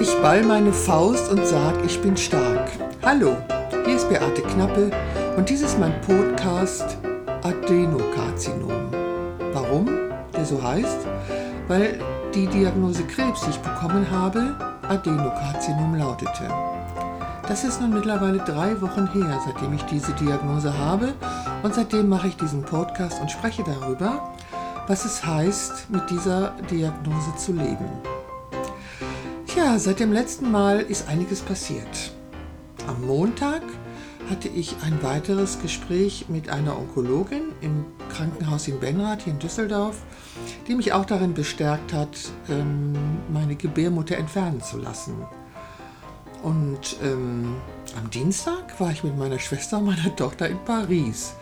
Ich 0.00 0.16
ball 0.22 0.42
meine 0.42 0.72
Faust 0.72 1.30
und 1.30 1.46
sag, 1.46 1.84
ich 1.84 2.00
bin 2.00 2.16
stark. 2.16 2.70
Hallo, 3.02 3.36
hier 3.84 3.96
ist 3.96 4.08
Beate 4.08 4.40
Knappe 4.40 4.90
und 5.36 5.46
dies 5.46 5.60
ist 5.60 5.78
mein 5.78 5.92
Podcast 6.00 6.96
Adenokarzinom. 7.42 8.88
Warum 9.52 9.90
der 10.34 10.46
so 10.46 10.62
heißt? 10.62 11.06
Weil 11.68 12.00
die 12.34 12.46
Diagnose 12.46 13.02
Krebs, 13.02 13.42
die 13.42 13.50
ich 13.50 13.58
bekommen 13.58 14.10
habe, 14.10 14.56
Adenokarzinom 14.88 15.94
lautete. 15.94 16.48
Das 17.46 17.64
ist 17.64 17.82
nun 17.82 17.92
mittlerweile 17.92 18.38
drei 18.38 18.80
Wochen 18.80 19.06
her, 19.12 19.38
seitdem 19.44 19.74
ich 19.74 19.82
diese 19.82 20.12
Diagnose 20.12 20.78
habe 20.78 21.12
und 21.62 21.74
seitdem 21.74 22.08
mache 22.08 22.28
ich 22.28 22.38
diesen 22.38 22.62
Podcast 22.62 23.20
und 23.20 23.30
spreche 23.30 23.64
darüber, 23.64 24.32
was 24.86 25.04
es 25.04 25.26
heißt, 25.26 25.90
mit 25.90 26.08
dieser 26.08 26.52
Diagnose 26.70 27.36
zu 27.36 27.52
leben. 27.52 28.09
Tja, 29.52 29.80
seit 29.80 29.98
dem 29.98 30.12
letzten 30.12 30.52
Mal 30.52 30.78
ist 30.78 31.08
einiges 31.08 31.40
passiert. 31.40 32.12
Am 32.86 33.04
Montag 33.04 33.62
hatte 34.30 34.46
ich 34.46 34.76
ein 34.84 35.02
weiteres 35.02 35.60
Gespräch 35.60 36.26
mit 36.28 36.48
einer 36.50 36.78
Onkologin 36.78 37.50
im 37.60 37.84
Krankenhaus 38.14 38.68
in 38.68 38.78
Benrath 38.78 39.22
hier 39.22 39.32
in 39.32 39.40
Düsseldorf, 39.40 40.04
die 40.68 40.76
mich 40.76 40.92
auch 40.92 41.04
darin 41.04 41.34
bestärkt 41.34 41.92
hat, 41.92 42.16
ähm, 42.48 42.92
meine 43.32 43.56
Gebärmutter 43.56 44.16
entfernen 44.16 44.62
zu 44.62 44.78
lassen. 44.78 45.16
Und 46.44 46.96
ähm, 47.02 47.56
am 48.00 48.08
Dienstag 48.08 48.78
war 48.78 48.92
ich 48.92 49.02
mit 49.02 49.18
meiner 49.18 49.40
Schwester 49.40 49.78
und 49.78 49.86
meiner 49.86 50.14
Tochter 50.14 50.48
in 50.48 50.64
Paris. 50.64 51.34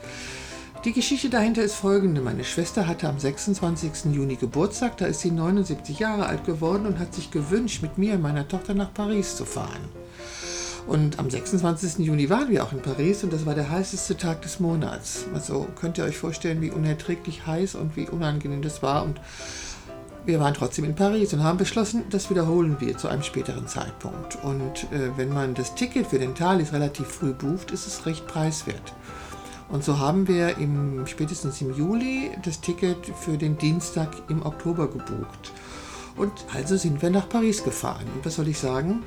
Die 0.85 0.93
Geschichte 0.93 1.29
dahinter 1.29 1.63
ist 1.63 1.75
folgende. 1.75 2.21
Meine 2.21 2.45
Schwester 2.45 2.87
hatte 2.87 3.09
am 3.09 3.19
26. 3.19 4.13
Juni 4.13 4.37
Geburtstag, 4.37 4.97
da 4.99 5.07
ist 5.07 5.21
sie 5.21 5.33
79 5.33 5.99
Jahre 5.99 6.27
alt 6.27 6.45
geworden 6.45 6.87
und 6.87 7.01
hat 7.01 7.13
sich 7.15 7.33
gewünscht, 7.33 7.83
mit 7.83 7.99
mir 7.99 8.15
und 8.15 8.23
meiner 8.23 8.47
Tochter 8.47 8.75
nach 8.75 8.95
Paris 8.95 9.37
zu 9.37 9.45
fahren. 9.45 9.89
Und 10.87 11.19
am 11.19 11.29
26. 11.29 11.99
Juni 12.07 12.31
waren 12.31 12.49
wir 12.49 12.63
auch 12.63 12.73
in 12.73 12.81
Paris 12.81 13.25
und 13.25 13.33
das 13.33 13.45
war 13.45 13.57
der 13.57 13.69
heißeste 13.69 14.17
Tag 14.17 14.43
des 14.43 14.61
Monats. 14.61 15.25
Also 15.35 15.67
könnt 15.75 15.99
ihr 15.99 16.05
euch 16.05 16.17
vorstellen, 16.17 16.61
wie 16.61 16.71
unerträglich 16.71 17.45
heiß 17.45 17.75
und 17.75 17.97
wie 17.97 18.09
unangenehm 18.09 18.63
das 18.63 18.81
war. 18.81 19.03
Und 19.03 19.21
wir 20.27 20.39
waren 20.39 20.55
trotzdem 20.55 20.85
in 20.85 20.95
Paris 20.95 21.33
und 21.35 21.43
haben 21.43 21.59
beschlossen, 21.59 22.05
das 22.11 22.31
wiederholen 22.31 22.77
wir 22.79 22.97
zu 22.97 23.09
einem 23.09 23.25
späteren 23.25 23.67
Zeitpunkt. 23.67 24.39
Und 24.45 24.85
äh, 24.93 25.11
wenn 25.17 25.31
man 25.31 25.55
das 25.55 25.75
Ticket 25.75 26.07
für 26.07 26.21
den 26.21 26.37
Thalys 26.37 26.73
relativ 26.73 27.09
früh 27.09 27.33
bucht, 27.33 27.73
ist 27.73 27.89
es 27.89 28.07
recht 28.07 28.29
preiswert. 28.29 28.95
Und 29.69 29.85
so 29.85 29.99
haben 29.99 30.27
wir 30.29 30.57
im, 30.57 31.07
spätestens 31.07 31.61
im 31.61 31.75
Juli 31.77 32.31
das 32.43 32.61
Ticket 32.61 33.07
für 33.21 33.37
den 33.37 33.59
Dienstag 33.59 34.09
im 34.29 34.45
Oktober 34.45 34.89
gebucht. 34.89 35.53
Und 36.17 36.33
also 36.55 36.77
sind 36.77 37.03
wir 37.03 37.11
nach 37.11 37.29
Paris 37.29 37.63
gefahren. 37.63 38.07
Und 38.15 38.25
was 38.25 38.37
soll 38.37 38.49
ich 38.49 38.59
sagen? 38.59 39.03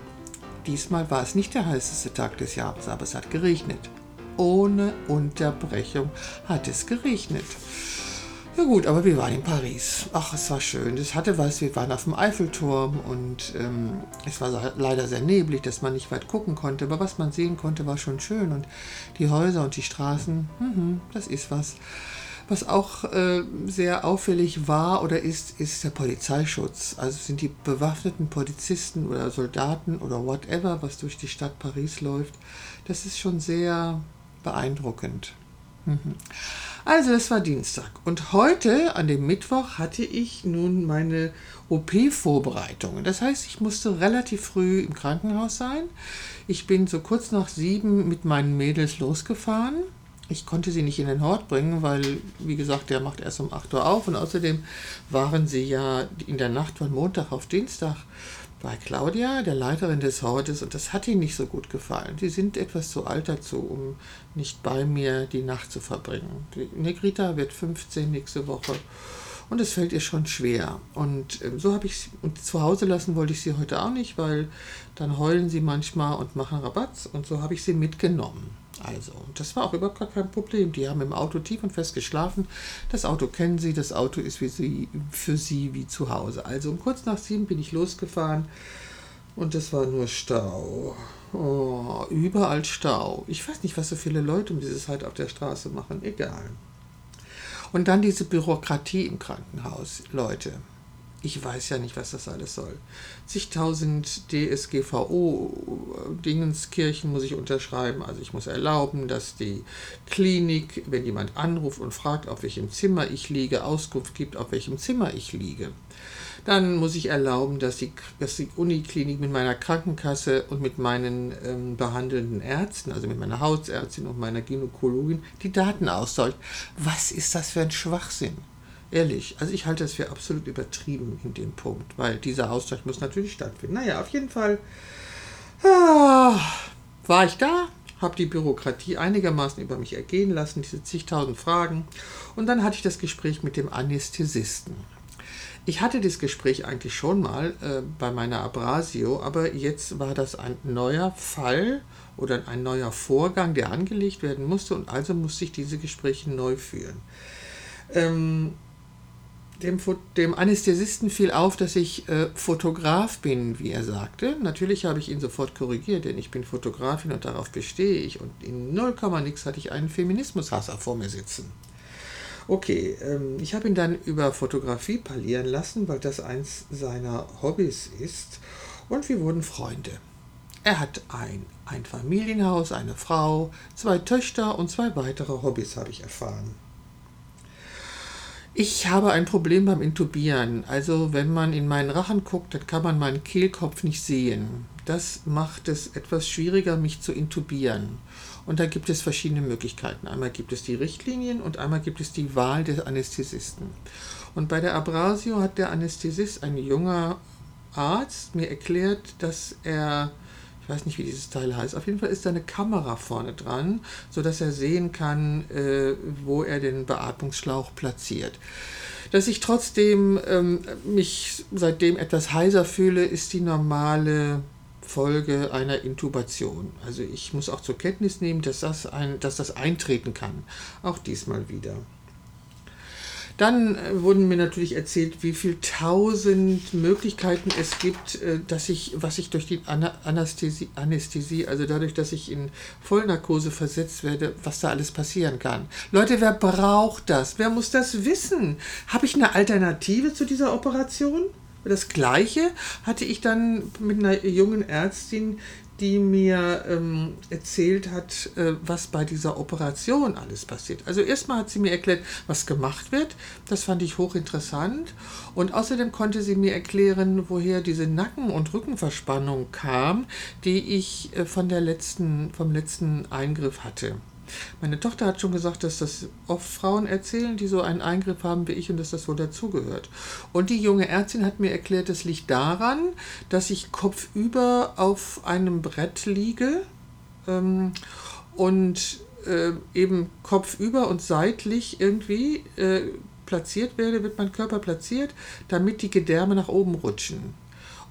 Diesmal 0.68 1.10
war 1.10 1.24
es 1.24 1.34
nicht 1.34 1.56
der 1.56 1.66
heißeste 1.66 2.14
Tag 2.14 2.38
des 2.38 2.56
Jahres, 2.56 2.88
aber 2.88 3.04
es 3.04 3.16
hat 3.16 3.32
geregnet. 3.32 3.90
Ohne 4.38 4.94
Unterbrechung 5.08 6.12
hat 6.48 6.68
es 6.68 6.86
geregnet. 6.86 7.46
Ja 8.58 8.66
gut, 8.66 8.86
aber 8.86 9.06
wir 9.06 9.16
waren 9.18 9.34
in 9.34 9.44
Paris. 9.44 10.08
Ach, 10.12 10.34
es 10.34 10.52
war 10.52 10.60
schön. 10.60 10.98
Es 10.98 11.16
hatte 11.16 11.38
was. 11.38 11.62
Wir 11.62 11.74
waren 11.76 11.92
auf 11.92 12.04
dem 12.04 12.14
Eiffelturm 12.14 13.00
und 13.08 13.54
ähm, 13.58 14.04
es 14.26 14.42
war 14.42 14.74
leider 14.78 15.08
sehr 15.08 15.22
neblig, 15.22 15.62
dass 15.62 15.82
man 15.82 15.94
nicht 15.94 16.12
weit 16.12 16.28
gucken 16.28 16.56
konnte. 16.56 16.86
Aber 16.86 17.00
was 17.00 17.18
man 17.18 17.32
sehen 17.32 17.56
konnte, 17.56 17.86
war 17.86 17.98
schon 17.98 18.20
schön. 18.20 18.52
Und 18.52 18.68
die 19.20 19.30
Häuser 19.30 19.64
und 19.64 19.78
die 19.78 19.82
Straßen, 19.82 20.50
mh, 20.60 21.00
das 21.14 21.28
ist 21.28 21.50
was. 21.50 21.76
Was 22.50 22.68
auch 22.68 23.06
äh, 23.06 23.44
sehr 23.68 24.04
auffällig 24.04 24.68
war 24.68 25.02
oder 25.02 25.22
ist, 25.22 25.62
ist 25.62 25.86
der 25.86 25.92
Polizeischutz. 25.92 26.96
Also 26.98 27.18
sind 27.18 27.40
die 27.40 27.52
bewaffneten 27.64 28.28
Polizisten 28.28 29.08
oder 29.08 29.32
Soldaten 29.32 29.98
oder 30.00 30.26
whatever, 30.26 30.82
was 30.82 30.98
durch 30.98 31.18
die 31.18 31.30
Stadt 31.30 31.58
Paris 31.60 32.02
läuft. 32.02 32.34
Das 32.86 33.06
ist 33.06 33.18
schon 33.18 33.40
sehr 33.40 34.02
beeindruckend. 34.44 35.34
Mhm. 35.86 36.16
Also 36.84 37.12
das 37.12 37.30
war 37.30 37.42
Dienstag. 37.42 37.92
Und 38.06 38.34
heute, 38.34 38.96
an 38.96 39.08
dem 39.08 39.26
Mittwoch, 39.28 39.78
hatte 39.78 40.04
ich 40.04 40.46
nun 40.46 40.86
meine 40.86 41.32
OP-Vorbereitungen. 41.70 43.04
Das 43.04 43.22
heißt, 43.22 43.46
ich 43.46 43.62
musste 43.62 44.00
relativ 44.00 44.42
früh 44.42 44.82
im 44.82 44.94
Krankenhaus 44.94 45.58
sein. 45.58 45.84
Ich 46.48 46.68
bin 46.68 46.88
so 46.88 47.00
kurz 47.00 47.32
nach 47.32 47.48
sieben 47.48 48.08
mit 48.08 48.26
meinen 48.26 48.58
Mädels 48.58 49.00
losgefahren. 49.00 49.76
Ich 50.32 50.46
konnte 50.46 50.72
sie 50.72 50.82
nicht 50.82 50.98
in 50.98 51.08
den 51.08 51.22
Hort 51.22 51.50
bringen, 51.50 51.82
weil, 51.82 52.20
wie 52.40 52.56
gesagt, 52.56 52.90
der 52.90 53.02
macht 53.02 53.20
erst 53.20 53.42
um 53.42 53.52
8 53.52 53.74
Uhr 53.74 53.86
auf. 53.86 54.08
Und 54.08 54.16
außerdem 54.16 54.64
waren 55.10 55.46
sie 55.46 55.64
ja 55.64 56.08
in 56.26 56.38
der 56.38 56.50
Nacht 56.50 56.78
von 56.78 56.92
Montag 56.92 57.32
auf 57.32 57.48
Dienstag 57.48 57.98
bei 58.62 58.78
Claudia, 58.78 59.42
der 59.42 59.56
Leiterin 59.56 60.00
des 60.00 60.22
Hortes, 60.22 60.62
und 60.62 60.74
das 60.74 60.94
hat 60.94 61.08
ihnen 61.08 61.20
nicht 61.20 61.36
so 61.36 61.48
gut 61.48 61.70
gefallen. 61.70 62.18
Sie 62.20 62.30
sind 62.30 62.58
etwas 62.58 62.92
zu 62.92 63.08
alt 63.08 63.28
dazu, 63.28 63.58
um 63.58 63.96
nicht 64.36 64.62
bei 64.62 64.86
mir 64.86 65.26
die 65.26 65.42
Nacht 65.42 65.72
zu 65.72 65.80
verbringen. 65.80 66.46
Die 66.56 66.70
Negrita 66.76 67.36
wird 67.38 67.54
15 67.54 68.12
nächste 68.12 68.46
Woche 68.48 68.76
und 69.50 69.60
es 69.60 69.74
fällt 69.74 69.94
ihr 69.94 70.00
schon 70.00 70.28
schwer. 70.28 70.80
Und 70.94 71.42
ähm, 71.44 71.60
so 71.60 71.74
habe 71.74 71.88
ich 71.88 71.98
sie, 71.98 72.10
und 72.22 72.44
zu 72.44 72.62
Hause 72.62 72.86
lassen 72.86 73.16
wollte 73.16 73.34
ich 73.34 73.42
sie 73.42 73.58
heute 73.58 73.82
auch 73.82 73.90
nicht, 73.90 74.18
weil 74.18 74.48
dann 74.96 75.18
heulen 75.18 75.50
sie 75.50 75.62
manchmal 75.62 76.16
und 76.18 76.36
machen 76.36 76.60
Rabatz 76.60 77.10
und 77.12 77.26
so 77.26 77.42
habe 77.42 77.56
ich 77.56 77.64
sie 77.64 77.74
mitgenommen. 77.74 78.61
Also, 78.84 79.14
das 79.36 79.56
war 79.56 79.66
auch 79.66 79.74
überhaupt 79.74 80.00
gar 80.00 80.10
kein 80.10 80.32
Problem. 80.32 80.72
Die 80.72 80.88
haben 80.88 81.02
im 81.02 81.14
Auto 81.14 81.40
tief 81.40 81.64
und 81.64 81.72
fest 81.72 81.94
geschlafen. 81.94 82.48
Das 82.90 83.06
Auto 83.06 83.28
kennen 83.28 83.60
sie, 83.60 83.74
das 83.74 83.94
Auto 83.94 84.22
ist 84.22 84.38
für 84.38 84.50
sie, 84.50 84.90
für 85.12 85.38
sie 85.38 85.74
wie 85.74 85.88
zu 85.88 86.10
Hause. 86.10 86.46
Also 86.46 86.72
um 86.72 86.80
kurz 86.80 87.06
nach 87.06 87.18
sieben 87.18 87.46
bin 87.46 87.60
ich 87.60 87.72
losgefahren 87.72 88.46
und 89.36 89.56
es 89.56 89.72
war 89.74 89.86
nur 89.86 90.08
Stau. 90.08 90.96
Oh, 91.34 92.06
überall 92.10 92.66
Stau. 92.66 93.24
Ich 93.28 93.48
weiß 93.48 93.64
nicht, 93.64 93.78
was 93.78 93.90
so 93.90 93.96
viele 93.96 94.22
Leute 94.22 94.54
um 94.54 94.60
diese 94.60 94.78
Zeit 94.78 95.04
auf 95.04 95.14
der 95.14 95.30
Straße 95.30 95.70
machen. 95.70 96.04
Egal. 96.04 96.50
Und 97.72 97.88
dann 97.88 98.02
diese 98.02 98.26
Bürokratie 98.26 99.06
im 99.06 99.18
Krankenhaus, 99.18 100.04
Leute 100.12 100.54
ich 101.24 101.44
weiß 101.44 101.70
ja 101.70 101.78
nicht, 101.78 101.96
was 101.98 102.10
das 102.12 102.28
alles 102.28 102.54
soll. 102.56 102.78
Zigtausend 103.28 104.24
DSGVO-Dingenskirchen 104.32 107.12
muss 107.12 107.22
ich 107.24 107.36
unterschreiben. 107.36 108.02
Also 108.02 108.22
ich 108.22 108.34
muss 108.34 108.48
erlauben, 108.48 109.08
dass 109.08 109.36
die 109.36 109.64
Klinik, 110.10 110.82
wenn 110.88 111.06
jemand 111.06 111.38
anruft 111.38 111.80
und 111.80 111.94
fragt, 111.94 112.28
auf 112.28 112.42
welchem 112.42 112.72
Zimmer 112.72 113.08
ich 113.10 113.30
liege, 113.30 113.64
Auskunft 113.64 114.16
gibt, 114.16 114.36
auf 114.36 114.52
welchem 114.52 114.80
Zimmer 114.80 115.14
ich 115.14 115.32
liege. 115.34 115.70
Dann 116.44 116.78
muss 116.78 116.96
ich 116.96 117.10
erlauben, 117.10 117.60
dass 117.60 117.78
die, 117.78 117.94
dass 118.20 118.38
die 118.38 118.50
Uniklinik 118.56 119.20
mit 119.20 119.32
meiner 119.32 119.54
Krankenkasse 119.54 120.46
und 120.50 120.60
mit 120.60 120.80
meinen 120.80 121.36
ähm, 121.46 121.78
behandelnden 121.78 122.42
Ärzten, 122.42 122.92
also 122.92 123.08
mit 123.08 123.20
meiner 123.20 123.40
Hausärztin 123.40 124.08
und 124.08 124.18
meiner 124.18 124.42
Gynäkologin, 124.42 125.22
die 125.44 125.52
Daten 125.52 125.88
austauscht. 125.88 126.38
Was 126.78 127.12
ist 127.12 127.36
das 127.36 127.52
für 127.52 127.62
ein 127.62 127.70
Schwachsinn? 127.70 128.36
Ehrlich, 128.92 129.38
also 129.40 129.54
ich 129.54 129.66
halte 129.66 129.86
es 129.86 129.94
für 129.94 130.10
absolut 130.10 130.48
übertrieben 130.48 131.20
in 131.24 131.34
dem 131.34 131.54
Punkt, 131.54 131.98
weil 131.98 132.18
dieser 132.18 132.52
Austausch 132.52 132.84
muss 132.84 133.00
natürlich 133.00 133.32
stattfinden. 133.32 133.76
Naja, 133.76 134.02
auf 134.02 134.10
jeden 134.10 134.30
Fall 134.30 134.60
ah, 135.64 136.38
war 137.08 137.26
ich 137.26 137.38
da, 137.38 137.70
habe 138.02 138.18
die 138.18 138.26
Bürokratie 138.26 138.98
einigermaßen 138.98 139.64
über 139.64 139.78
mich 139.78 139.96
ergehen 139.96 140.32
lassen, 140.32 140.62
diese 140.62 140.84
zigtausend 140.84 141.38
Fragen. 141.38 141.86
Und 142.36 142.48
dann 142.48 142.64
hatte 142.64 142.76
ich 142.76 142.82
das 142.82 143.00
Gespräch 143.00 143.44
mit 143.44 143.56
dem 143.56 143.72
Anästhesisten. 143.72 144.76
Ich 145.66 145.80
hatte 145.80 146.02
das 146.02 146.20
Gespräch 146.20 146.66
eigentlich 146.66 146.96
schon 146.96 147.22
mal 147.22 147.54
äh, 147.62 147.82
bei 148.00 148.12
meiner 148.12 148.42
Abrasio, 148.42 149.22
aber 149.22 149.54
jetzt 149.54 150.00
war 150.00 150.16
das 150.16 150.36
ein 150.36 150.58
neuer 150.64 151.14
Fall 151.16 151.82
oder 152.18 152.48
ein 152.48 152.64
neuer 152.64 152.92
Vorgang, 152.92 153.54
der 153.54 153.72
angelegt 153.72 154.24
werden 154.24 154.46
musste 154.48 154.74
und 154.74 154.90
also 154.90 155.14
musste 155.14 155.46
ich 155.46 155.52
diese 155.52 155.78
Gespräche 155.78 156.32
neu 156.32 156.58
führen. 156.58 157.00
Ähm, 157.94 158.54
dem, 159.64 159.80
dem 160.18 160.34
Anästhesisten 160.34 161.10
fiel 161.10 161.32
auf, 161.32 161.56
dass 161.56 161.76
ich 161.76 162.08
äh, 162.10 162.28
Fotograf 162.36 163.20
bin, 163.20 163.60
wie 163.60 163.72
er 163.72 163.84
sagte. 163.84 164.36
Natürlich 164.42 164.86
habe 164.86 165.00
ich 165.00 165.10
ihn 165.10 165.20
sofort 165.20 165.56
korrigiert, 165.56 166.06
denn 166.06 166.18
ich 166.18 166.32
bin 166.32 166.44
Fotografin 166.44 167.12
und 167.12 167.26
darauf 167.26 167.52
bestehe 167.52 168.02
ich. 168.02 168.22
Und 168.22 168.32
in 168.44 168.74
0, 168.74 168.96
nix 169.24 169.46
hatte 169.46 169.60
ich 169.60 169.72
einen 169.72 169.90
Feminismushasser 169.90 170.78
vor 170.78 170.96
mir 170.96 171.10
sitzen. 171.10 171.52
Okay, 172.48 172.98
ähm, 173.02 173.38
ich 173.40 173.54
habe 173.54 173.68
ihn 173.68 173.76
dann 173.76 173.98
über 174.06 174.34
Fotografie 174.34 174.98
parlieren 174.98 175.46
lassen, 175.46 175.88
weil 175.88 176.00
das 176.00 176.20
eins 176.20 176.66
seiner 176.70 177.28
Hobbys 177.42 177.90
ist. 178.00 178.40
Und 178.90 179.08
wir 179.08 179.22
wurden 179.22 179.44
Freunde. 179.44 179.92
Er 180.64 180.80
hat 180.80 181.02
ein, 181.10 181.46
ein 181.66 181.86
Familienhaus, 181.86 182.72
eine 182.72 182.94
Frau, 182.94 183.52
zwei 183.76 183.98
Töchter 184.00 184.60
und 184.60 184.70
zwei 184.70 184.96
weitere 184.96 185.42
Hobbys, 185.42 185.78
habe 185.78 185.90
ich 185.90 186.04
erfahren. 186.04 186.54
Ich 188.54 188.88
habe 188.88 189.14
ein 189.14 189.24
Problem 189.24 189.66
beim 189.66 189.82
Intubieren. 189.82 190.66
Also 190.68 191.14
wenn 191.14 191.32
man 191.32 191.54
in 191.54 191.68
meinen 191.68 191.90
Rachen 191.90 192.26
guckt, 192.26 192.54
dann 192.54 192.68
kann 192.68 192.84
man 192.84 193.00
meinen 193.00 193.24
Kehlkopf 193.24 193.84
nicht 193.84 194.02
sehen. 194.02 194.66
Das 194.84 195.22
macht 195.26 195.70
es 195.70 195.96
etwas 195.96 196.28
schwieriger, 196.28 196.76
mich 196.76 197.02
zu 197.02 197.14
intubieren. 197.14 198.00
Und 198.46 198.60
da 198.60 198.66
gibt 198.66 198.90
es 198.90 199.02
verschiedene 199.02 199.42
Möglichkeiten. 199.42 200.08
Einmal 200.08 200.32
gibt 200.32 200.52
es 200.52 200.64
die 200.64 200.76
Richtlinien 200.76 201.42
und 201.42 201.58
einmal 201.58 201.80
gibt 201.80 202.02
es 202.02 202.12
die 202.12 202.36
Wahl 202.36 202.66
des 202.66 202.82
Anästhesisten. 202.82 203.68
Und 204.36 204.50
bei 204.50 204.60
der 204.60 204.76
Abrasio 204.76 205.40
hat 205.40 205.58
der 205.58 205.72
Anästhesist, 205.72 206.44
ein 206.44 206.58
junger 206.58 207.18
Arzt 207.74 208.36
mir 208.36 208.50
erklärt, 208.50 209.16
dass 209.20 209.56
er, 209.64 210.12
weiß 210.72 210.86
nicht, 210.86 210.98
wie 210.98 211.04
dieses 211.04 211.30
Teil 211.30 211.56
heißt, 211.56 211.76
auf 211.76 211.86
jeden 211.86 212.00
Fall 212.00 212.10
ist 212.10 212.26
da 212.26 212.30
eine 212.30 212.42
Kamera 212.42 212.96
vorne 212.96 213.34
dran, 213.34 213.82
sodass 214.10 214.42
er 214.42 214.52
sehen 214.52 214.92
kann, 214.92 215.50
äh, 215.52 215.94
wo 216.24 216.44
er 216.44 216.60
den 216.60 216.86
Beatmungsschlauch 216.86 217.76
platziert. 217.76 218.40
Dass 219.12 219.28
ich 219.28 219.42
trotzdem 219.42 220.20
ähm, 220.26 220.62
mich 220.86 221.44
seitdem 221.54 221.98
etwas 221.98 222.32
heiser 222.34 222.64
fühle, 222.64 223.04
ist 223.04 223.34
die 223.34 223.42
normale 223.42 224.42
Folge 224.82 225.54
einer 225.54 225.82
Intubation. 225.82 226.72
Also 226.86 227.04
ich 227.04 227.34
muss 227.34 227.50
auch 227.50 227.62
zur 227.62 227.78
Kenntnis 227.78 228.22
nehmen, 228.22 228.42
dass 228.42 228.62
das, 228.62 228.86
ein, 228.86 229.20
dass 229.20 229.36
das 229.36 229.56
eintreten 229.56 230.14
kann. 230.14 230.44
Auch 230.84 230.98
diesmal 230.98 231.50
wieder. 231.50 231.76
Dann 233.42 233.76
äh, 233.76 234.04
wurden 234.04 234.28
mir 234.28 234.38
natürlich 234.38 234.76
erzählt, 234.76 235.24
wie 235.24 235.34
viel 235.34 235.58
tausend 235.62 236.76
Möglichkeiten 236.76 237.50
es 237.60 237.80
gibt, 237.80 238.22
äh, 238.22 238.40
dass 238.46 238.70
ich, 238.70 238.94
was 238.98 239.18
ich 239.18 239.32
durch 239.32 239.48
die 239.48 239.62
Anästhesie, 239.66 240.70
Anästhesie, 240.76 241.48
also 241.48 241.66
dadurch, 241.66 241.96
dass 241.96 242.12
ich 242.12 242.32
in 242.32 242.52
Vollnarkose 242.84 243.50
versetzt 243.50 244.04
werde, 244.04 244.36
was 244.44 244.60
da 244.60 244.70
alles 244.70 244.92
passieren 244.92 245.40
kann. 245.40 245.66
Leute, 245.92 246.22
wer 246.22 246.34
braucht 246.34 247.10
das? 247.10 247.40
Wer 247.40 247.50
muss 247.50 247.72
das 247.72 248.06
wissen? 248.06 248.58
Habe 248.86 249.08
ich 249.08 249.16
eine 249.16 249.34
Alternative 249.34 250.14
zu 250.14 250.26
dieser 250.26 250.54
Operation? 250.54 251.24
Das 251.64 251.90
gleiche 251.90 252.52
hatte 252.84 253.06
ich 253.06 253.22
dann 253.22 253.64
mit 253.80 254.00
einer 254.00 254.26
jungen 254.26 254.68
Ärztin, 254.68 255.40
die 255.82 255.98
mir 255.98 256.64
ähm, 256.70 257.16
erzählt 257.32 257.90
hat, 257.90 258.30
äh, 258.36 258.54
was 258.64 258.88
bei 258.88 259.04
dieser 259.04 259.40
Operation 259.40 260.16
alles 260.16 260.46
passiert. 260.46 260.84
Also 260.86 261.02
erstmal 261.02 261.40
hat 261.40 261.50
sie 261.50 261.60
mir 261.60 261.72
erklärt, 261.72 262.04
was 262.28 262.46
gemacht 262.46 262.92
wird. 262.92 263.16
Das 263.50 263.64
fand 263.64 263.82
ich 263.82 263.98
hochinteressant. 263.98 264.94
Und 265.34 265.54
außerdem 265.54 265.92
konnte 265.92 266.22
sie 266.22 266.36
mir 266.36 266.54
erklären, 266.54 267.26
woher 267.30 267.62
diese 267.62 267.88
Nacken- 267.88 268.30
und 268.30 268.54
Rückenverspannung 268.54 269.52
kam, 269.52 270.06
die 270.44 270.60
ich 270.76 271.16
äh, 271.18 271.26
von 271.26 271.50
der 271.50 271.62
letzten, 271.62 272.32
vom 272.32 272.52
letzten 272.52 273.12
Eingriff 273.12 273.64
hatte. 273.64 273.96
Meine 274.62 274.80
Tochter 274.80 275.06
hat 275.06 275.22
schon 275.22 275.32
gesagt, 275.32 275.64
dass 275.64 275.80
das 275.80 276.08
oft 276.28 276.48
Frauen 276.48 276.88
erzählen, 276.88 277.38
die 277.38 277.48
so 277.48 277.62
einen 277.62 277.82
Eingriff 277.82 278.24
haben 278.24 278.48
wie 278.48 278.54
ich 278.54 278.70
und 278.70 278.78
dass 278.78 278.92
das 278.92 279.08
wohl 279.08 279.16
dazugehört. 279.16 279.90
Und 280.34 280.50
die 280.50 280.62
junge 280.62 280.88
Ärztin 280.88 281.26
hat 281.26 281.40
mir 281.40 281.52
erklärt, 281.52 281.90
das 281.90 282.04
liegt 282.04 282.30
daran, 282.30 282.80
dass 283.30 283.50
ich 283.50 283.72
kopfüber 283.72 284.74
auf 284.78 285.22
einem 285.26 285.62
Brett 285.62 286.06
liege 286.06 286.62
ähm, 287.28 287.74
und 288.36 289.00
äh, 289.26 289.52
eben 289.74 290.10
kopfüber 290.24 290.88
und 290.88 291.02
seitlich 291.02 291.80
irgendwie 291.80 292.44
äh, 292.56 292.82
platziert 293.26 293.78
werde, 293.78 294.04
wird 294.04 294.18
mein 294.18 294.32
Körper 294.32 294.60
platziert, 294.60 295.14
damit 295.48 295.82
die 295.82 295.90
Gedärme 295.90 296.36
nach 296.36 296.50
oben 296.50 296.76
rutschen 296.76 297.34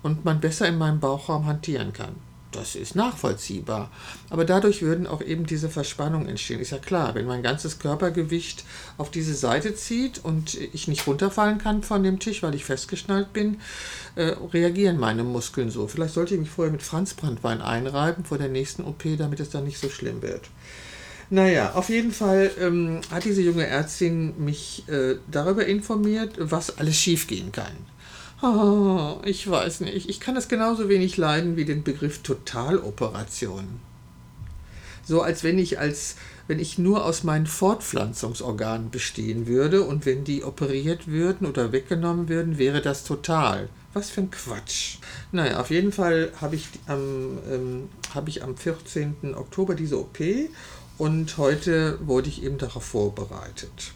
und 0.02 0.24
man 0.24 0.40
besser 0.40 0.68
in 0.68 0.78
meinem 0.78 1.00
Bauchraum 1.00 1.46
hantieren 1.46 1.92
kann. 1.92 2.29
Das 2.52 2.74
ist 2.74 2.96
nachvollziehbar. 2.96 3.90
Aber 4.28 4.44
dadurch 4.44 4.82
würden 4.82 5.06
auch 5.06 5.22
eben 5.22 5.46
diese 5.46 5.68
Verspannungen 5.68 6.28
entstehen. 6.28 6.60
Ist 6.60 6.72
ja 6.72 6.78
klar, 6.78 7.14
wenn 7.14 7.26
mein 7.26 7.42
ganzes 7.42 7.78
Körpergewicht 7.78 8.64
auf 8.98 9.10
diese 9.10 9.34
Seite 9.34 9.74
zieht 9.76 10.24
und 10.24 10.54
ich 10.54 10.88
nicht 10.88 11.06
runterfallen 11.06 11.58
kann 11.58 11.82
von 11.82 12.02
dem 12.02 12.18
Tisch, 12.18 12.42
weil 12.42 12.54
ich 12.56 12.64
festgeschnallt 12.64 13.32
bin, 13.32 13.60
äh, 14.16 14.34
reagieren 14.52 14.98
meine 14.98 15.22
Muskeln 15.22 15.70
so. 15.70 15.86
Vielleicht 15.86 16.14
sollte 16.14 16.34
ich 16.34 16.40
mich 16.40 16.50
vorher 16.50 16.72
mit 16.72 16.82
Franzbrandwein 16.82 17.60
einreiben 17.60 18.24
vor 18.24 18.38
der 18.38 18.48
nächsten 18.48 18.82
OP, 18.82 19.04
damit 19.16 19.38
es 19.38 19.50
dann 19.50 19.64
nicht 19.64 19.78
so 19.78 19.88
schlimm 19.88 20.20
wird. 20.22 20.42
Naja, 21.32 21.74
auf 21.74 21.88
jeden 21.88 22.10
Fall 22.10 22.50
ähm, 22.60 23.00
hat 23.12 23.24
diese 23.24 23.40
junge 23.42 23.64
Ärztin 23.64 24.34
mich 24.44 24.82
äh, 24.88 25.14
darüber 25.30 25.64
informiert, 25.64 26.34
was 26.38 26.78
alles 26.78 26.96
schiefgehen 26.96 27.52
kann. 27.52 27.72
Oh, 28.42 29.18
ich 29.24 29.48
weiß 29.48 29.80
nicht. 29.80 30.08
Ich 30.08 30.18
kann 30.18 30.36
es 30.36 30.48
genauso 30.48 30.88
wenig 30.88 31.18
leiden 31.18 31.56
wie 31.56 31.66
den 31.66 31.82
Begriff 31.82 32.22
Totaloperation. 32.22 33.80
So 35.04 35.20
als 35.20 35.44
wenn 35.44 35.58
ich 35.58 35.78
als 35.78 36.16
wenn 36.48 36.58
ich 36.58 36.78
nur 36.78 37.04
aus 37.04 37.22
meinen 37.22 37.46
Fortpflanzungsorganen 37.46 38.90
bestehen 38.90 39.46
würde 39.46 39.82
und 39.82 40.04
wenn 40.04 40.24
die 40.24 40.42
operiert 40.42 41.06
würden 41.06 41.46
oder 41.46 41.70
weggenommen 41.70 42.28
würden, 42.28 42.58
wäre 42.58 42.80
das 42.80 43.04
total. 43.04 43.68
Was 43.92 44.10
für 44.10 44.22
ein 44.22 44.30
Quatsch. 44.32 44.96
Naja, 45.30 45.60
auf 45.60 45.70
jeden 45.70 45.92
Fall 45.92 46.32
habe 46.40 46.56
ich, 46.56 46.66
am, 46.86 47.38
ähm, 47.48 47.88
hab 48.14 48.26
ich 48.26 48.42
am 48.42 48.56
14. 48.56 49.34
Oktober 49.36 49.74
diese 49.76 50.00
OP 50.00 50.18
und 50.98 51.38
heute 51.38 51.98
wurde 52.04 52.28
ich 52.28 52.42
eben 52.42 52.58
darauf 52.58 52.84
vorbereitet. 52.84 53.92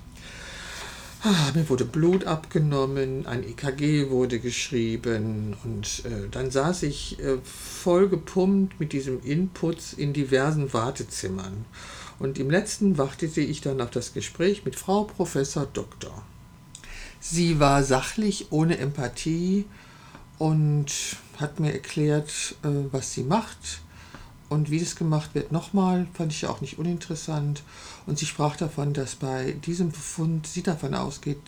Ah, 1.26 1.52
mir 1.54 1.66
wurde 1.70 1.86
Blut 1.86 2.26
abgenommen, 2.26 3.26
ein 3.26 3.44
EKG 3.44 4.10
wurde 4.10 4.40
geschrieben 4.40 5.56
und 5.64 6.04
äh, 6.04 6.28
dann 6.30 6.50
saß 6.50 6.82
ich 6.82 7.18
äh, 7.18 7.38
voll 7.42 8.10
gepumpt 8.10 8.78
mit 8.78 8.92
diesem 8.92 9.22
Inputs 9.22 9.94
in 9.94 10.12
diversen 10.12 10.74
Wartezimmern. 10.74 11.64
Und 12.18 12.38
im 12.38 12.50
letzten 12.50 12.98
wartete 12.98 13.40
ich 13.40 13.62
dann 13.62 13.80
auf 13.80 13.88
das 13.88 14.12
Gespräch 14.12 14.66
mit 14.66 14.76
Frau 14.76 15.04
Professor 15.04 15.64
Doktor. 15.64 16.26
Sie 17.20 17.58
war 17.58 17.84
sachlich, 17.84 18.48
ohne 18.50 18.76
Empathie 18.76 19.64
und 20.36 20.92
hat 21.38 21.58
mir 21.58 21.72
erklärt, 21.72 22.54
äh, 22.62 22.68
was 22.92 23.14
sie 23.14 23.22
macht 23.22 23.80
und 24.54 24.70
wie 24.70 24.80
das 24.80 24.96
gemacht 24.96 25.34
wird, 25.34 25.52
nochmal, 25.52 26.06
fand 26.14 26.32
ich 26.32 26.46
auch 26.46 26.60
nicht 26.60 26.78
uninteressant. 26.78 27.62
Und 28.06 28.18
sie 28.18 28.26
sprach 28.26 28.56
davon, 28.56 28.92
dass 28.92 29.16
bei 29.16 29.52
diesem 29.66 29.90
Befund 29.90 30.46
sie 30.46 30.62
davon 30.62 30.94
ausgeht, 30.94 31.38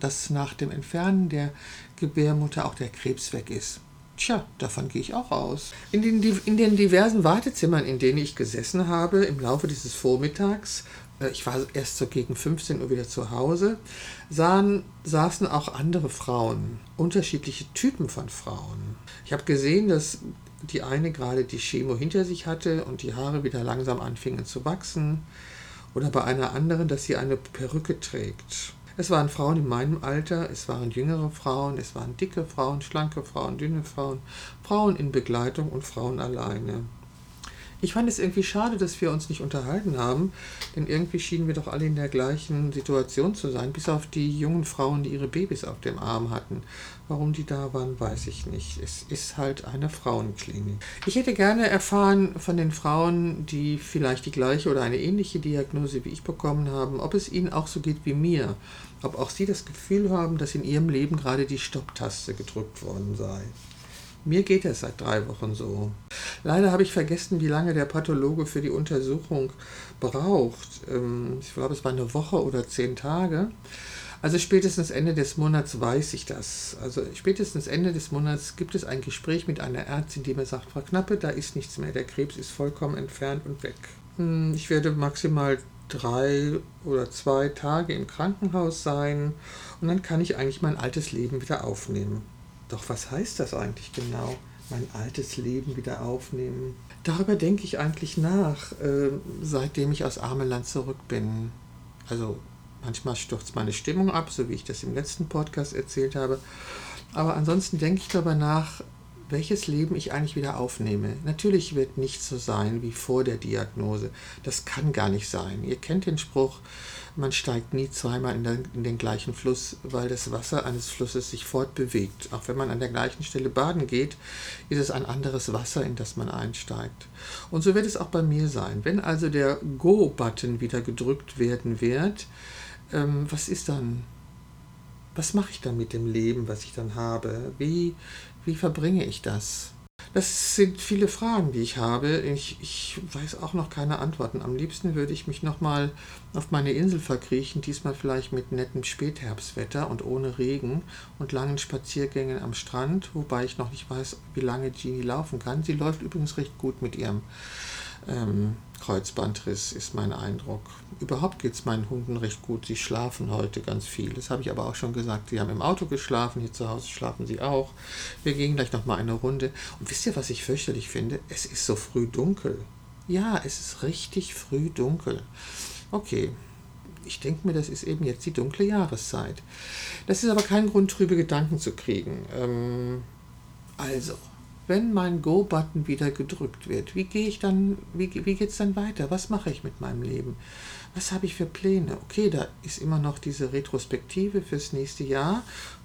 dass 0.00 0.30
nach 0.30 0.54
dem 0.54 0.70
Entfernen 0.70 1.28
der 1.28 1.50
Gebärmutter 1.96 2.66
auch 2.66 2.74
der 2.74 2.88
Krebs 2.88 3.32
weg 3.32 3.50
ist. 3.50 3.80
Tja, 4.16 4.44
davon 4.58 4.88
gehe 4.88 5.00
ich 5.00 5.14
auch 5.14 5.30
aus. 5.30 5.72
In 5.90 6.02
den, 6.02 6.22
in 6.44 6.56
den 6.56 6.76
diversen 6.76 7.24
Wartezimmern, 7.24 7.84
in 7.84 7.98
denen 7.98 8.18
ich 8.18 8.36
gesessen 8.36 8.86
habe, 8.86 9.24
im 9.24 9.40
Laufe 9.40 9.66
dieses 9.66 9.94
Vormittags, 9.94 10.84
äh, 11.20 11.30
ich 11.30 11.46
war 11.46 11.56
erst 11.72 11.96
so 11.96 12.06
gegen 12.06 12.36
15 12.36 12.80
Uhr 12.82 12.90
wieder 12.90 13.08
zu 13.08 13.30
Hause, 13.30 13.78
sahen, 14.30 14.84
saßen 15.04 15.46
auch 15.46 15.74
andere 15.74 16.08
Frauen, 16.08 16.78
unterschiedliche 16.96 17.64
Typen 17.74 18.08
von 18.08 18.28
Frauen. 18.28 18.96
Ich 19.24 19.32
habe 19.32 19.44
gesehen, 19.44 19.88
dass 19.88 20.18
die 20.62 20.82
eine 20.82 21.12
gerade 21.12 21.44
die 21.44 21.58
Chemo 21.58 21.96
hinter 21.96 22.24
sich 22.24 22.46
hatte 22.46 22.84
und 22.84 23.02
die 23.02 23.14
Haare 23.14 23.44
wieder 23.44 23.64
langsam 23.64 24.00
anfingen 24.00 24.44
zu 24.44 24.64
wachsen. 24.64 25.22
Oder 25.94 26.10
bei 26.10 26.24
einer 26.24 26.52
anderen, 26.52 26.88
dass 26.88 27.04
sie 27.04 27.16
eine 27.16 27.36
Perücke 27.36 28.00
trägt. 28.00 28.74
Es 28.96 29.10
waren 29.10 29.28
Frauen 29.28 29.56
in 29.56 29.68
meinem 29.68 30.02
Alter, 30.02 30.50
es 30.50 30.68
waren 30.68 30.90
jüngere 30.90 31.30
Frauen, 31.30 31.78
es 31.78 31.94
waren 31.94 32.16
dicke 32.16 32.44
Frauen, 32.44 32.82
schlanke 32.82 33.22
Frauen, 33.22 33.56
dünne 33.56 33.84
Frauen, 33.84 34.20
Frauen 34.62 34.96
in 34.96 35.12
Begleitung 35.12 35.70
und 35.70 35.82
Frauen 35.82 36.20
alleine. 36.20 36.84
Ich 37.84 37.94
fand 37.94 38.08
es 38.08 38.20
irgendwie 38.20 38.44
schade, 38.44 38.76
dass 38.76 39.00
wir 39.00 39.10
uns 39.10 39.28
nicht 39.28 39.40
unterhalten 39.40 39.98
haben, 39.98 40.32
denn 40.76 40.86
irgendwie 40.86 41.18
schienen 41.18 41.48
wir 41.48 41.54
doch 41.54 41.66
alle 41.66 41.84
in 41.84 41.96
der 41.96 42.08
gleichen 42.08 42.70
Situation 42.70 43.34
zu 43.34 43.50
sein, 43.50 43.72
bis 43.72 43.88
auf 43.88 44.06
die 44.06 44.38
jungen 44.38 44.64
Frauen, 44.64 45.02
die 45.02 45.10
ihre 45.10 45.26
Babys 45.26 45.64
auf 45.64 45.80
dem 45.80 45.98
Arm 45.98 46.30
hatten. 46.30 46.62
Warum 47.08 47.32
die 47.32 47.44
da 47.44 47.74
waren, 47.74 47.98
weiß 47.98 48.28
ich 48.28 48.46
nicht. 48.46 48.80
Es 48.80 49.04
ist 49.08 49.36
halt 49.36 49.64
eine 49.64 49.88
Frauenklinik. 49.88 50.76
Ich 51.06 51.16
hätte 51.16 51.34
gerne 51.34 51.68
erfahren 51.68 52.36
von 52.38 52.56
den 52.56 52.70
Frauen, 52.70 53.46
die 53.46 53.78
vielleicht 53.78 54.26
die 54.26 54.30
gleiche 54.30 54.70
oder 54.70 54.82
eine 54.82 54.98
ähnliche 54.98 55.40
Diagnose 55.40 56.04
wie 56.04 56.10
ich 56.10 56.22
bekommen 56.22 56.70
haben, 56.70 57.00
ob 57.00 57.14
es 57.14 57.32
ihnen 57.32 57.52
auch 57.52 57.66
so 57.66 57.80
geht 57.80 57.98
wie 58.04 58.14
mir. 58.14 58.54
Ob 59.02 59.18
auch 59.18 59.28
sie 59.28 59.44
das 59.44 59.64
Gefühl 59.64 60.10
haben, 60.10 60.38
dass 60.38 60.54
in 60.54 60.62
ihrem 60.62 60.88
Leben 60.88 61.16
gerade 61.16 61.46
die 61.46 61.58
Stopptaste 61.58 62.34
gedrückt 62.34 62.84
worden 62.84 63.16
sei. 63.16 63.42
Mir 64.24 64.42
geht 64.42 64.64
es 64.64 64.80
seit 64.80 65.00
drei 65.00 65.26
Wochen 65.26 65.54
so. 65.54 65.90
Leider 66.44 66.70
habe 66.70 66.82
ich 66.82 66.92
vergessen, 66.92 67.40
wie 67.40 67.48
lange 67.48 67.74
der 67.74 67.86
Pathologe 67.86 68.46
für 68.46 68.60
die 68.60 68.70
Untersuchung 68.70 69.52
braucht. 70.00 70.82
Ähm, 70.88 71.38
ich 71.40 71.52
glaube, 71.54 71.74
es 71.74 71.84
war 71.84 71.92
eine 71.92 72.14
Woche 72.14 72.42
oder 72.42 72.66
zehn 72.66 72.94
Tage. 72.96 73.50
Also 74.22 74.38
spätestens 74.38 74.90
Ende 74.90 75.14
des 75.14 75.36
Monats 75.36 75.80
weiß 75.80 76.14
ich 76.14 76.24
das. 76.26 76.76
Also 76.80 77.02
spätestens 77.14 77.66
Ende 77.66 77.92
des 77.92 78.12
Monats 78.12 78.54
gibt 78.54 78.76
es 78.76 78.84
ein 78.84 79.00
Gespräch 79.00 79.48
mit 79.48 79.58
einer 79.58 79.80
Ärztin, 79.80 80.22
die 80.22 80.34
mir 80.34 80.46
sagt, 80.46 80.70
Frau 80.70 80.80
Knappe, 80.80 81.16
da 81.16 81.28
ist 81.28 81.56
nichts 81.56 81.76
mehr, 81.78 81.90
der 81.90 82.04
Krebs 82.04 82.36
ist 82.36 82.50
vollkommen 82.50 82.96
entfernt 82.96 83.42
und 83.44 83.64
weg. 83.64 83.74
Hm, 84.18 84.54
ich 84.54 84.70
werde 84.70 84.92
maximal 84.92 85.58
drei 85.88 86.52
oder 86.84 87.10
zwei 87.10 87.48
Tage 87.48 87.94
im 87.94 88.06
Krankenhaus 88.06 88.84
sein 88.84 89.32
und 89.80 89.88
dann 89.88 90.02
kann 90.02 90.20
ich 90.20 90.36
eigentlich 90.36 90.62
mein 90.62 90.76
altes 90.76 91.10
Leben 91.10 91.42
wieder 91.42 91.64
aufnehmen. 91.64 92.22
Doch 92.72 92.88
was 92.88 93.10
heißt 93.10 93.38
das 93.38 93.52
eigentlich 93.52 93.92
genau? 93.92 94.34
Mein 94.70 94.88
altes 94.94 95.36
Leben 95.36 95.76
wieder 95.76 96.00
aufnehmen. 96.00 96.74
Darüber 97.04 97.36
denke 97.36 97.64
ich 97.64 97.78
eigentlich 97.78 98.16
nach, 98.16 98.72
äh, 98.80 99.10
seitdem 99.42 99.92
ich 99.92 100.06
aus 100.06 100.16
Ameland 100.16 100.66
zurück 100.66 100.96
bin. 101.06 101.52
Also 102.08 102.38
manchmal 102.82 103.14
stürzt 103.16 103.54
meine 103.54 103.74
Stimmung 103.74 104.10
ab, 104.10 104.30
so 104.30 104.48
wie 104.48 104.54
ich 104.54 104.64
das 104.64 104.82
im 104.84 104.94
letzten 104.94 105.26
Podcast 105.28 105.74
erzählt 105.74 106.16
habe. 106.16 106.38
Aber 107.12 107.36
ansonsten 107.36 107.76
denke 107.76 108.00
ich 108.00 108.08
darüber 108.08 108.34
nach, 108.34 108.82
welches 109.32 109.66
Leben 109.66 109.96
ich 109.96 110.12
eigentlich 110.12 110.36
wieder 110.36 110.58
aufnehme. 110.58 111.16
Natürlich 111.24 111.74
wird 111.74 111.98
nichts 111.98 112.28
so 112.28 112.38
sein 112.38 112.82
wie 112.82 112.92
vor 112.92 113.24
der 113.24 113.36
Diagnose. 113.36 114.10
Das 114.42 114.64
kann 114.64 114.92
gar 114.92 115.08
nicht 115.08 115.28
sein. 115.28 115.64
Ihr 115.64 115.76
kennt 115.76 116.06
den 116.06 116.18
Spruch, 116.18 116.60
man 117.14 117.32
steigt 117.32 117.74
nie 117.74 117.90
zweimal 117.90 118.34
in, 118.34 118.44
den, 118.44 118.68
in 118.72 118.84
den 118.84 118.96
gleichen 118.96 119.34
Fluss, 119.34 119.76
weil 119.82 120.08
das 120.08 120.30
Wasser 120.30 120.64
eines 120.64 120.88
Flusses 120.88 121.30
sich 121.30 121.44
fortbewegt. 121.44 122.32
Auch 122.32 122.48
wenn 122.48 122.56
man 122.56 122.70
an 122.70 122.80
der 122.80 122.88
gleichen 122.88 123.22
Stelle 123.22 123.50
baden 123.50 123.86
geht, 123.86 124.16
ist 124.70 124.78
es 124.78 124.90
ein 124.90 125.04
anderes 125.04 125.52
Wasser, 125.52 125.84
in 125.84 125.94
das 125.94 126.16
man 126.16 126.30
einsteigt. 126.30 127.08
Und 127.50 127.62
so 127.62 127.74
wird 127.74 127.84
es 127.84 127.98
auch 127.98 128.06
bei 128.06 128.22
mir 128.22 128.48
sein. 128.48 128.80
Wenn 128.84 128.98
also 128.98 129.28
der 129.28 129.58
Go-Button 129.78 130.60
wieder 130.60 130.80
gedrückt 130.80 131.38
werden 131.38 131.80
wird, 131.82 132.26
ähm, 132.92 133.26
was 133.28 133.48
ist 133.48 133.68
dann? 133.68 134.04
Was 135.14 135.34
mache 135.34 135.50
ich 135.50 135.60
dann 135.60 135.76
mit 135.76 135.92
dem 135.92 136.06
Leben, 136.06 136.48
was 136.48 136.64
ich 136.64 136.72
dann 136.72 136.94
habe? 136.94 137.52
Wie, 137.58 137.94
wie 138.44 138.54
verbringe 138.54 139.04
ich 139.04 139.22
das? 139.22 139.72
Das 140.14 140.56
sind 140.56 140.80
viele 140.80 141.08
Fragen, 141.08 141.52
die 141.52 141.60
ich 141.60 141.78
habe. 141.78 142.18
Ich, 142.18 142.58
ich 142.60 143.00
weiß 143.12 143.42
auch 143.42 143.54
noch 143.54 143.70
keine 143.70 143.98
Antworten. 143.98 144.42
Am 144.42 144.56
liebsten 144.56 144.94
würde 144.94 145.12
ich 145.12 145.26
mich 145.26 145.42
nochmal 145.42 145.90
auf 146.34 146.50
meine 146.50 146.72
Insel 146.72 147.00
verkriechen, 147.00 147.62
diesmal 147.62 147.94
vielleicht 147.94 148.32
mit 148.32 148.52
nettem 148.52 148.84
Spätherbstwetter 148.84 149.88
und 149.88 150.04
ohne 150.04 150.38
Regen 150.38 150.82
und 151.18 151.32
langen 151.32 151.56
Spaziergängen 151.56 152.42
am 152.42 152.52
Strand, 152.52 153.10
wobei 153.14 153.44
ich 153.44 153.56
noch 153.56 153.70
nicht 153.70 153.88
weiß, 153.88 154.18
wie 154.34 154.40
lange 154.40 154.72
Jeannie 154.72 155.02
laufen 155.02 155.38
kann. 155.38 155.62
Sie 155.62 155.74
läuft 155.74 156.02
übrigens 156.02 156.36
recht 156.36 156.58
gut 156.58 156.82
mit 156.82 156.96
ihrem 156.96 157.22
ähm, 158.08 158.56
Kreuzbandriss, 158.80 159.72
ist 159.72 159.94
mein 159.94 160.12
Eindruck. 160.12 160.62
Überhaupt 161.00 161.40
geht 161.40 161.54
es 161.54 161.64
meinen 161.64 161.88
Hunden 161.88 162.16
recht 162.16 162.42
gut. 162.42 162.66
Sie 162.66 162.76
schlafen 162.76 163.30
heute 163.30 163.60
ganz 163.60 163.86
viel. 163.86 164.12
Das 164.12 164.30
habe 164.30 164.42
ich 164.42 164.50
aber 164.50 164.66
auch 164.66 164.74
schon 164.74 164.92
gesagt. 164.92 165.30
Sie 165.30 165.40
haben 165.40 165.50
im 165.50 165.62
Auto 165.62 165.86
geschlafen, 165.86 166.40
hier 166.40 166.52
zu 166.52 166.68
Hause 166.68 166.88
schlafen 166.88 167.26
sie 167.26 167.40
auch. 167.40 167.70
Wir 168.24 168.34
gehen 168.34 168.56
gleich 168.56 168.72
nochmal 168.72 168.98
eine 168.98 169.12
Runde. 169.12 169.50
Und 169.78 169.90
wisst 169.90 170.06
ihr, 170.06 170.16
was 170.16 170.30
ich 170.30 170.44
fürchterlich 170.44 170.88
finde? 170.88 171.20
Es 171.28 171.46
ist 171.46 171.64
so 171.66 171.76
früh 171.76 172.06
dunkel. 172.06 172.58
Ja, 173.08 173.40
es 173.44 173.60
ist 173.60 173.82
richtig 173.82 174.34
früh 174.34 174.70
dunkel. 174.70 175.22
Okay, 175.90 176.30
ich 177.04 177.20
denke 177.20 177.46
mir, 177.46 177.52
das 177.52 177.68
ist 177.68 177.82
eben 177.82 178.04
jetzt 178.04 178.24
die 178.26 178.32
dunkle 178.32 178.64
Jahreszeit. 178.64 179.42
Das 180.06 180.22
ist 180.22 180.30
aber 180.30 180.42
kein 180.42 180.70
Grund, 180.70 180.90
trübe 180.90 181.16
Gedanken 181.16 181.58
zu 181.58 181.72
kriegen. 181.72 182.24
Ähm, 182.36 183.02
also, 183.76 184.14
wenn 184.66 184.92
mein 184.92 185.22
Go-Button 185.22 185.86
wieder 185.86 186.10
gedrückt 186.10 186.68
wird, 186.68 186.94
wie 186.94 187.04
gehe 187.04 187.28
ich 187.28 187.38
dann, 187.38 187.78
wie, 187.94 188.10
wie 188.24 188.34
geht 188.34 188.50
es 188.50 188.56
dann 188.56 188.76
weiter? 188.76 189.10
Was 189.10 189.28
mache 189.28 189.50
ich 189.50 189.64
mit 189.64 189.80
meinem 189.80 190.02
Leben? 190.02 190.36
Was 190.94 191.12
habe 191.12 191.26
ich 191.26 191.34
für 191.34 191.46
Pläne? 191.46 191.96
Okay, 192.02 192.30
da 192.30 192.46
ist 192.62 192.78
immer 192.78 192.98
noch 192.98 193.18
diese 193.18 193.52
Retrospektive 193.52 194.42
fürs 194.42 194.72
nächste 194.72 195.04
Jahr, 195.04 195.42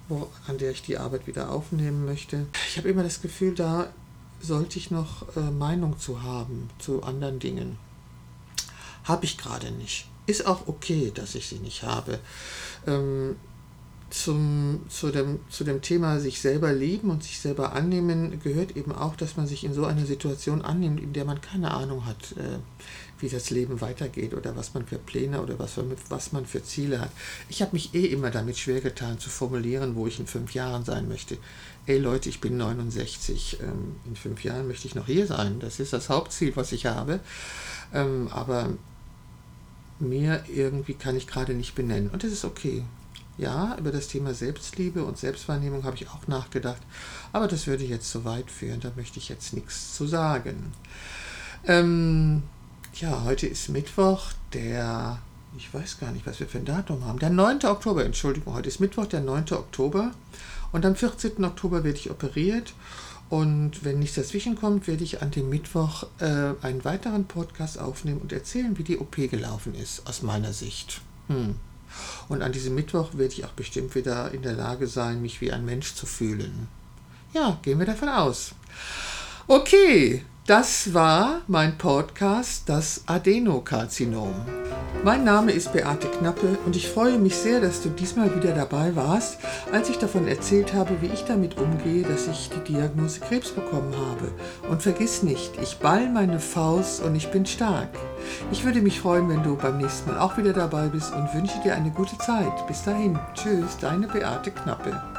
wo, 0.08 0.28
an 0.46 0.58
der 0.58 0.70
ich 0.70 0.82
die 0.82 0.98
Arbeit 0.98 1.26
wieder 1.26 1.50
aufnehmen 1.50 2.04
möchte. 2.04 2.46
Ich 2.68 2.78
habe 2.78 2.88
immer 2.88 3.02
das 3.02 3.22
Gefühl, 3.22 3.54
da 3.54 3.88
sollte 4.40 4.78
ich 4.78 4.90
noch 4.90 5.36
äh, 5.36 5.50
Meinung 5.50 5.98
zu 5.98 6.22
haben 6.22 6.70
zu 6.78 7.02
anderen 7.02 7.38
Dingen. 7.38 7.78
Habe 9.04 9.24
ich 9.24 9.38
gerade 9.38 9.70
nicht. 9.72 10.08
Ist 10.26 10.46
auch 10.46 10.68
okay, 10.68 11.10
dass 11.14 11.34
ich 11.34 11.48
sie 11.48 11.58
nicht 11.58 11.82
habe. 11.82 12.20
Ähm, 12.86 13.36
zum, 14.10 14.80
zu, 14.88 15.10
dem, 15.10 15.40
zu 15.50 15.64
dem 15.64 15.82
Thema 15.82 16.18
sich 16.18 16.40
selber 16.40 16.72
lieben 16.72 17.10
und 17.10 17.22
sich 17.22 17.40
selber 17.40 17.72
annehmen 17.72 18.40
gehört 18.42 18.76
eben 18.76 18.92
auch, 18.92 19.16
dass 19.16 19.36
man 19.36 19.46
sich 19.46 19.64
in 19.64 19.74
so 19.74 19.84
einer 19.84 20.06
Situation 20.06 20.62
annimmt, 20.62 21.00
in 21.00 21.12
der 21.12 21.24
man 21.24 21.40
keine 21.40 21.72
Ahnung 21.72 22.06
hat, 22.06 22.32
äh, 22.32 22.58
wie 23.20 23.28
das 23.28 23.50
Leben 23.50 23.80
weitergeht 23.80 24.32
oder 24.32 24.56
was 24.56 24.72
man 24.74 24.86
für 24.86 24.98
Pläne 24.98 25.42
oder 25.42 25.58
was, 25.58 25.78
was 26.08 26.32
man 26.32 26.46
für 26.46 26.62
Ziele 26.62 27.00
hat. 27.00 27.10
Ich 27.48 27.60
habe 27.60 27.72
mich 27.72 27.94
eh 27.94 28.06
immer 28.06 28.30
damit 28.30 28.56
schwer 28.56 28.80
getan 28.80 29.18
zu 29.18 29.28
formulieren, 29.28 29.94
wo 29.94 30.06
ich 30.06 30.18
in 30.20 30.26
fünf 30.26 30.54
Jahren 30.54 30.84
sein 30.84 31.08
möchte. 31.08 31.36
Ey 31.86 31.98
Leute, 31.98 32.28
ich 32.28 32.40
bin 32.40 32.56
69, 32.56 33.58
ähm, 33.62 33.96
in 34.06 34.16
fünf 34.16 34.42
Jahren 34.42 34.68
möchte 34.68 34.86
ich 34.86 34.94
noch 34.94 35.06
hier 35.06 35.26
sein. 35.26 35.58
Das 35.60 35.80
ist 35.80 35.92
das 35.92 36.08
Hauptziel, 36.08 36.56
was 36.56 36.72
ich 36.72 36.86
habe. 36.86 37.20
Ähm, 37.92 38.28
aber 38.30 38.70
mehr 39.98 40.44
irgendwie 40.48 40.94
kann 40.94 41.16
ich 41.16 41.26
gerade 41.26 41.54
nicht 41.54 41.74
benennen. 41.74 42.08
Und 42.10 42.24
das 42.24 42.32
ist 42.32 42.44
okay. 42.44 42.84
Ja, 43.38 43.76
über 43.78 43.92
das 43.92 44.08
Thema 44.08 44.34
Selbstliebe 44.34 45.04
und 45.04 45.16
Selbstwahrnehmung 45.16 45.84
habe 45.84 45.94
ich 45.94 46.08
auch 46.10 46.26
nachgedacht, 46.26 46.82
aber 47.32 47.46
das 47.46 47.68
würde 47.68 47.84
jetzt 47.84 48.10
zu 48.10 48.24
weit 48.24 48.50
führen, 48.50 48.80
da 48.80 48.90
möchte 48.96 49.20
ich 49.20 49.28
jetzt 49.28 49.52
nichts 49.52 49.94
zu 49.94 50.08
sagen. 50.08 50.72
Ähm, 51.64 52.42
ja, 52.94 53.22
heute 53.22 53.46
ist 53.46 53.68
Mittwoch, 53.68 54.32
der, 54.52 55.20
ich 55.56 55.72
weiß 55.72 56.00
gar 56.00 56.10
nicht, 56.10 56.26
was 56.26 56.40
wir 56.40 56.48
für 56.48 56.58
ein 56.58 56.64
Datum 56.64 57.04
haben, 57.04 57.20
der 57.20 57.30
9. 57.30 57.64
Oktober, 57.66 58.04
Entschuldigung, 58.04 58.54
heute 58.54 58.68
ist 58.68 58.80
Mittwoch, 58.80 59.06
der 59.06 59.20
9. 59.20 59.52
Oktober 59.52 60.10
und 60.72 60.84
am 60.84 60.96
14. 60.96 61.44
Oktober 61.44 61.84
werde 61.84 61.98
ich 61.98 62.10
operiert 62.10 62.74
und 63.30 63.84
wenn 63.84 64.00
nichts 64.00 64.16
dazwischen 64.16 64.56
kommt, 64.56 64.88
werde 64.88 65.04
ich 65.04 65.22
an 65.22 65.30
dem 65.30 65.48
Mittwoch 65.48 66.04
äh, 66.18 66.54
einen 66.62 66.84
weiteren 66.84 67.26
Podcast 67.26 67.78
aufnehmen 67.78 68.20
und 68.20 68.32
erzählen, 68.32 68.76
wie 68.78 68.84
die 68.84 68.98
OP 68.98 69.14
gelaufen 69.14 69.76
ist, 69.76 70.08
aus 70.08 70.22
meiner 70.22 70.52
Sicht. 70.52 71.02
Hm. 71.28 71.54
Und 72.28 72.42
an 72.42 72.52
diesem 72.52 72.74
Mittwoch 72.74 73.10
werde 73.14 73.34
ich 73.34 73.44
auch 73.44 73.52
bestimmt 73.52 73.94
wieder 73.94 74.32
in 74.32 74.42
der 74.42 74.54
Lage 74.54 74.86
sein, 74.86 75.22
mich 75.22 75.40
wie 75.40 75.52
ein 75.52 75.64
Mensch 75.64 75.94
zu 75.94 76.06
fühlen. 76.06 76.68
Ja, 77.32 77.58
gehen 77.62 77.78
wir 77.78 77.86
davon 77.86 78.08
aus. 78.08 78.52
Okay, 79.46 80.24
das 80.48 80.94
war 80.94 81.42
mein 81.46 81.76
Podcast, 81.76 82.70
das 82.70 83.02
Adenokarzinom. 83.04 84.34
Mein 85.04 85.22
Name 85.22 85.52
ist 85.52 85.74
Beate 85.74 86.08
Knappe 86.08 86.56
und 86.64 86.74
ich 86.74 86.88
freue 86.88 87.18
mich 87.18 87.36
sehr, 87.36 87.60
dass 87.60 87.82
du 87.82 87.90
diesmal 87.90 88.34
wieder 88.34 88.52
dabei 88.52 88.96
warst, 88.96 89.40
als 89.72 89.90
ich 89.90 89.98
davon 89.98 90.26
erzählt 90.26 90.72
habe, 90.72 91.02
wie 91.02 91.08
ich 91.12 91.24
damit 91.24 91.58
umgehe, 91.58 92.02
dass 92.02 92.28
ich 92.28 92.48
die 92.48 92.72
Diagnose 92.72 93.20
Krebs 93.20 93.50
bekommen 93.50 93.94
habe. 93.94 94.32
Und 94.70 94.82
vergiss 94.82 95.22
nicht, 95.22 95.52
ich 95.60 95.80
ball 95.80 96.08
meine 96.08 96.40
Faust 96.40 97.02
und 97.02 97.14
ich 97.14 97.30
bin 97.30 97.44
stark. 97.44 97.90
Ich 98.50 98.64
würde 98.64 98.80
mich 98.80 99.00
freuen, 99.00 99.28
wenn 99.28 99.42
du 99.42 99.54
beim 99.54 99.76
nächsten 99.76 100.10
Mal 100.10 100.18
auch 100.18 100.38
wieder 100.38 100.54
dabei 100.54 100.88
bist 100.88 101.12
und 101.12 101.34
wünsche 101.34 101.60
dir 101.62 101.74
eine 101.74 101.90
gute 101.90 102.16
Zeit. 102.16 102.66
Bis 102.66 102.84
dahin, 102.84 103.18
tschüss, 103.34 103.76
deine 103.78 104.08
Beate 104.08 104.50
Knappe. 104.50 105.17